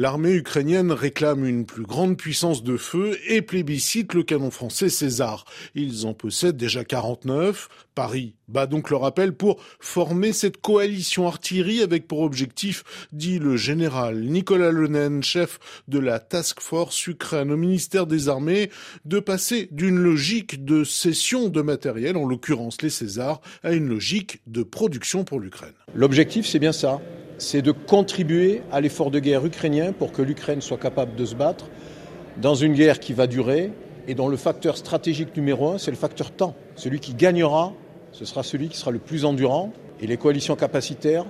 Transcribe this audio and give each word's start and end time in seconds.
L'armée 0.00 0.34
ukrainienne 0.34 0.92
réclame 0.92 1.44
une 1.44 1.66
plus 1.66 1.82
grande 1.82 2.16
puissance 2.16 2.62
de 2.62 2.76
feu 2.76 3.18
et 3.26 3.42
plébiscite 3.42 4.14
le 4.14 4.22
canon 4.22 4.52
français 4.52 4.90
César. 4.90 5.44
Ils 5.74 6.06
en 6.06 6.14
possèdent 6.14 6.56
déjà 6.56 6.84
49. 6.84 7.68
Paris 7.96 8.36
bat 8.46 8.68
donc 8.68 8.90
leur 8.90 9.04
appel 9.04 9.32
pour 9.32 9.60
former 9.80 10.32
cette 10.32 10.60
coalition 10.60 11.26
artillerie 11.26 11.82
avec 11.82 12.06
pour 12.06 12.20
objectif, 12.20 12.84
dit 13.10 13.40
le 13.40 13.56
général 13.56 14.20
Nicolas 14.20 14.70
Lenen, 14.70 15.24
chef 15.24 15.58
de 15.88 15.98
la 15.98 16.20
Task 16.20 16.60
Force 16.60 17.04
Ukraine 17.08 17.50
au 17.50 17.56
ministère 17.56 18.06
des 18.06 18.28
Armées, 18.28 18.70
de 19.04 19.18
passer 19.18 19.68
d'une 19.72 19.98
logique 19.98 20.64
de 20.64 20.84
cession 20.84 21.48
de 21.48 21.60
matériel, 21.60 22.16
en 22.16 22.24
l'occurrence 22.24 22.82
les 22.82 22.90
Césars, 22.90 23.40
à 23.64 23.72
une 23.72 23.88
logique 23.88 24.42
de 24.46 24.62
production 24.62 25.24
pour 25.24 25.40
l'Ukraine. 25.40 25.74
L'objectif, 25.92 26.46
c'est 26.46 26.60
bien 26.60 26.70
ça 26.70 27.00
c'est 27.38 27.62
de 27.62 27.72
contribuer 27.72 28.62
à 28.72 28.80
l'effort 28.80 29.10
de 29.10 29.20
guerre 29.20 29.46
ukrainien 29.46 29.92
pour 29.92 30.12
que 30.12 30.22
l'Ukraine 30.22 30.60
soit 30.60 30.76
capable 30.76 31.14
de 31.14 31.24
se 31.24 31.34
battre 31.34 31.66
dans 32.36 32.54
une 32.54 32.74
guerre 32.74 33.00
qui 33.00 33.12
va 33.12 33.26
durer 33.26 33.72
et 34.08 34.14
dont 34.14 34.28
le 34.28 34.36
facteur 34.36 34.76
stratégique 34.76 35.36
numéro 35.36 35.70
un, 35.70 35.78
c'est 35.78 35.90
le 35.90 35.96
facteur 35.96 36.30
temps. 36.30 36.54
Celui 36.74 36.98
qui 36.98 37.14
gagnera, 37.14 37.72
ce 38.12 38.24
sera 38.24 38.42
celui 38.42 38.68
qui 38.68 38.76
sera 38.76 38.90
le 38.90 38.98
plus 38.98 39.24
endurant. 39.24 39.72
Et 40.00 40.06
les 40.06 40.16
coalitions 40.16 40.56
capacitaires, 40.56 41.26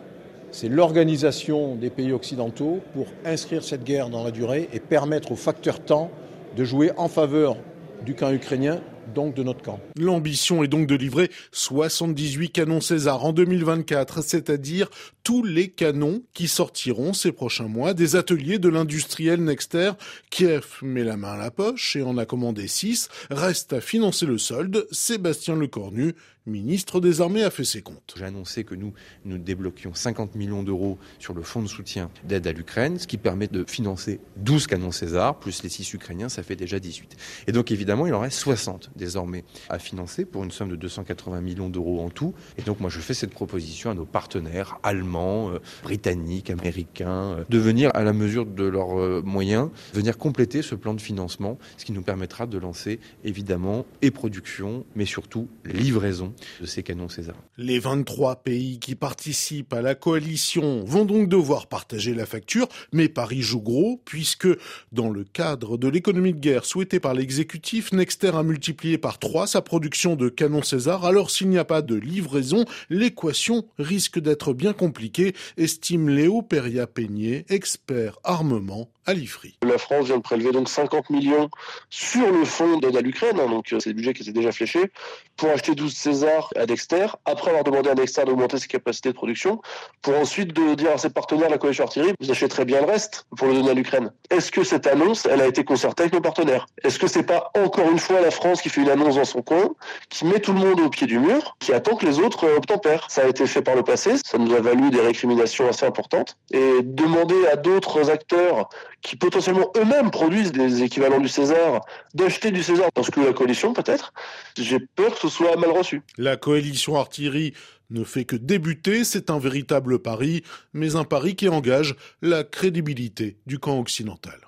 c'est 0.50 0.68
l'organisation 0.68 1.74
des 1.74 1.90
pays 1.90 2.12
occidentaux 2.12 2.80
pour 2.94 3.06
inscrire 3.24 3.64
cette 3.64 3.84
guerre 3.84 4.10
dans 4.10 4.22
la 4.22 4.30
durée 4.30 4.68
et 4.72 4.80
permettre 4.80 5.32
au 5.32 5.36
facteur 5.36 5.80
temps 5.80 6.10
de 6.56 6.64
jouer 6.64 6.92
en 6.96 7.08
faveur 7.08 7.56
du 8.04 8.14
camp 8.14 8.30
ukrainien 8.30 8.80
donc 9.14 9.34
de 9.34 9.42
notre. 9.42 9.58
L'ambition 9.96 10.62
est 10.62 10.68
donc 10.68 10.86
de 10.86 10.94
livrer 10.94 11.30
78 11.52 12.50
canons 12.50 12.80
César 12.80 13.24
en 13.24 13.32
2024, 13.32 14.22
c'est-à-dire 14.22 14.88
tous 15.24 15.42
les 15.42 15.68
canons 15.68 16.22
qui 16.32 16.48
sortiront 16.48 17.12
ces 17.12 17.32
prochains 17.32 17.68
mois 17.68 17.94
des 17.94 18.16
ateliers 18.16 18.58
de 18.58 18.68
l'industriel 18.68 19.42
Nexter. 19.42 19.92
Kiev 20.30 20.66
met 20.82 21.04
la 21.04 21.16
main 21.16 21.32
à 21.32 21.36
la 21.36 21.50
poche 21.50 21.96
et 21.96 22.02
en 22.02 22.16
a 22.18 22.24
commandé 22.24 22.68
6. 22.68 23.08
Reste 23.30 23.72
à 23.72 23.80
financer 23.80 24.26
le 24.26 24.38
solde. 24.38 24.86
Sébastien 24.90 25.56
Lecornu, 25.56 26.14
ministre 26.48 27.00
des 27.00 27.20
Armées, 27.20 27.44
a 27.44 27.50
fait 27.50 27.64
ses 27.64 27.82
comptes. 27.82 28.14
J'ai 28.16 28.24
annoncé 28.24 28.64
que 28.64 28.74
nous, 28.74 28.92
nous 29.24 29.38
débloquions 29.38 29.94
50 29.94 30.34
millions 30.34 30.62
d'euros 30.62 30.98
sur 31.18 31.34
le 31.34 31.42
fonds 31.42 31.62
de 31.62 31.68
soutien 31.68 32.10
d'aide 32.24 32.46
à 32.46 32.52
l'Ukraine, 32.52 32.98
ce 32.98 33.06
qui 33.06 33.18
permet 33.18 33.46
de 33.46 33.64
financer 33.64 34.20
12 34.36 34.66
canons 34.66 34.90
César, 34.90 35.38
plus 35.38 35.62
les 35.62 35.68
6 35.68 35.92
ukrainiens, 35.94 36.28
ça 36.28 36.42
fait 36.42 36.56
déjà 36.56 36.78
18. 36.78 37.16
Et 37.46 37.52
donc 37.52 37.70
évidemment, 37.70 38.06
il 38.06 38.14
en 38.14 38.20
reste 38.20 38.38
60 38.38 38.90
désormais 38.96 39.44
à 39.68 39.78
financer 39.78 40.24
pour 40.24 40.44
une 40.44 40.50
somme 40.50 40.70
de 40.70 40.76
280 40.76 41.40
millions 41.40 41.68
d'euros 41.68 42.00
en 42.00 42.10
tout. 42.10 42.34
Et 42.56 42.62
donc 42.62 42.80
moi 42.80 42.90
je 42.90 43.00
fais 43.00 43.14
cette 43.14 43.30
proposition 43.30 43.90
à 43.90 43.94
nos 43.94 44.04
partenaires 44.04 44.78
allemands, 44.82 45.50
euh, 45.50 45.58
britanniques, 45.82 46.50
américains, 46.50 47.38
euh, 47.38 47.44
de 47.48 47.58
venir 47.58 47.90
à 47.94 48.02
la 48.02 48.12
mesure 48.12 48.46
de 48.46 48.64
leurs 48.64 48.98
euh, 48.98 49.22
moyens, 49.24 49.70
venir 49.92 50.18
compléter 50.18 50.62
ce 50.62 50.74
plan 50.74 50.94
de 50.94 51.00
financement, 51.00 51.58
ce 51.76 51.84
qui 51.84 51.92
nous 51.92 52.02
permettra 52.02 52.46
de 52.46 52.58
lancer 52.58 53.00
évidemment 53.24 53.84
et 54.02 54.10
production, 54.10 54.84
mais 54.94 55.04
surtout 55.04 55.48
livraison 55.64 56.32
de 56.60 56.66
ces 56.66 56.82
canons 56.82 57.08
César. 57.08 57.36
Les 57.56 57.78
23 57.78 58.36
pays 58.36 58.78
qui 58.78 58.94
participent 58.94 59.72
à 59.72 59.82
la 59.82 59.94
coalition 59.94 60.84
vont 60.84 61.04
donc 61.04 61.28
devoir 61.28 61.66
partager 61.66 62.14
la 62.14 62.26
facture, 62.26 62.68
mais 62.92 63.08
Paris 63.08 63.42
joue 63.42 63.60
gros 63.60 64.00
puisque 64.04 64.48
dans 64.92 65.10
le 65.10 65.24
cadre 65.24 65.76
de 65.76 65.88
l'économie 65.88 66.32
de 66.32 66.40
guerre 66.40 66.64
souhaitée 66.64 67.00
par 67.00 67.14
l'exécutif, 67.14 67.92
Nexter 67.92 68.32
a 68.34 68.42
multiplié 68.42 68.98
par 68.98 69.18
3 69.18 69.46
sa 69.46 69.62
production 69.62 70.16
de 70.16 70.28
canons 70.28 70.62
César, 70.62 71.04
alors 71.04 71.30
s'il 71.30 71.48
n'y 71.48 71.58
a 71.58 71.64
pas 71.64 71.82
de 71.82 71.94
livraison, 71.94 72.64
l'équation 72.90 73.66
risque 73.78 74.18
d'être 74.18 74.52
bien 74.52 74.72
compliquée, 74.72 75.34
estime 75.56 76.08
Léo 76.08 76.42
Peria-Peigné, 76.42 77.44
expert 77.48 78.18
armement 78.24 78.90
à 79.06 79.14
l'IFRI. 79.14 79.56
La 79.62 79.78
France 79.78 80.06
vient 80.06 80.18
de 80.18 80.22
prélever 80.22 80.52
donc 80.52 80.68
50 80.68 81.10
millions 81.10 81.48
sur 81.88 82.30
le 82.30 82.44
fonds 82.44 82.78
d'aide 82.78 82.96
à 82.96 83.00
l'Ukraine, 83.00 83.40
hein, 83.40 83.48
donc 83.48 83.72
euh, 83.72 83.80
c'est 83.80 83.90
le 83.90 83.94
budget 83.94 84.12
qui 84.12 84.24
s'est 84.24 84.32
déjà 84.32 84.52
fléché, 84.52 84.90
pour 85.36 85.48
acheter 85.48 85.74
12 85.74 85.92
César 85.94 86.27
à 86.56 86.66
Dexter, 86.66 87.06
après 87.24 87.50
avoir 87.50 87.64
demandé 87.64 87.90
à 87.90 87.94
Dexter 87.94 88.24
d'augmenter 88.24 88.58
ses 88.58 88.66
capacités 88.66 89.10
de 89.10 89.14
production, 89.14 89.60
pour 90.02 90.16
ensuite 90.16 90.52
de 90.52 90.74
dire 90.74 90.92
à 90.92 90.98
ses 90.98 91.10
partenaires, 91.10 91.50
la 91.50 91.58
coalition 91.58 91.84
artillerie, 91.84 92.12
vous 92.20 92.30
achèterez 92.30 92.64
bien 92.64 92.80
le 92.80 92.86
reste 92.86 93.26
pour 93.36 93.48
le 93.48 93.54
donner 93.54 93.70
à 93.70 93.74
l'Ukraine. 93.74 94.12
Est-ce 94.30 94.50
que 94.50 94.64
cette 94.64 94.86
annonce, 94.86 95.26
elle 95.26 95.40
a 95.40 95.46
été 95.46 95.64
concertée 95.64 96.04
avec 96.04 96.14
nos 96.14 96.20
partenaires? 96.20 96.66
Est-ce 96.84 96.98
que 96.98 97.06
c'est 97.06 97.22
pas 97.22 97.50
encore 97.54 97.90
une 97.90 97.98
fois 97.98 98.20
la 98.20 98.30
France 98.30 98.62
qui 98.62 98.68
fait 98.68 98.80
une 98.80 98.90
annonce 98.90 99.16
dans 99.16 99.24
son 99.24 99.42
coin, 99.42 99.70
qui 100.08 100.24
met 100.24 100.40
tout 100.40 100.52
le 100.52 100.60
monde 100.60 100.80
au 100.80 100.90
pied 100.90 101.06
du 101.06 101.18
mur, 101.18 101.56
qui 101.58 101.72
attend 101.72 101.96
que 101.96 102.06
les 102.06 102.18
autres 102.18 102.44
euh, 102.44 102.56
obtempèrent? 102.56 103.06
Ça 103.10 103.22
a 103.22 103.28
été 103.28 103.46
fait 103.46 103.62
par 103.62 103.74
le 103.74 103.82
passé, 103.82 104.16
ça 104.24 104.38
nous 104.38 104.54
a 104.54 104.60
valu 104.60 104.90
des 104.90 105.00
récriminations 105.00 105.68
assez 105.68 105.86
importantes, 105.86 106.36
et 106.52 106.82
demander 106.82 107.46
à 107.50 107.56
d'autres 107.56 108.10
acteurs 108.10 108.68
qui 109.02 109.16
potentiellement 109.16 109.70
eux-mêmes 109.76 110.10
produisent 110.10 110.52
des 110.52 110.82
équivalents 110.82 111.20
du 111.20 111.28
César, 111.28 111.82
d'acheter 112.14 112.50
du 112.50 112.62
César 112.62 112.90
parce 112.92 113.10
que 113.10 113.20
la 113.20 113.32
coalition 113.32 113.72
peut-être, 113.72 114.12
j'ai 114.58 114.78
peur 114.80 115.14
que 115.14 115.20
ce 115.20 115.28
soit 115.28 115.56
mal 115.56 115.70
reçu. 115.70 116.02
La 116.18 116.36
coalition 116.36 116.96
artillerie 116.96 117.54
ne 117.90 118.04
fait 118.04 118.24
que 118.24 118.36
débuter, 118.36 119.04
c'est 119.04 119.30
un 119.30 119.38
véritable 119.38 120.00
pari, 120.00 120.42
mais 120.72 120.96
un 120.96 121.04
pari 121.04 121.36
qui 121.36 121.48
engage 121.48 121.94
la 122.20 122.44
crédibilité 122.44 123.38
du 123.46 123.58
camp 123.58 123.78
occidental. 123.78 124.47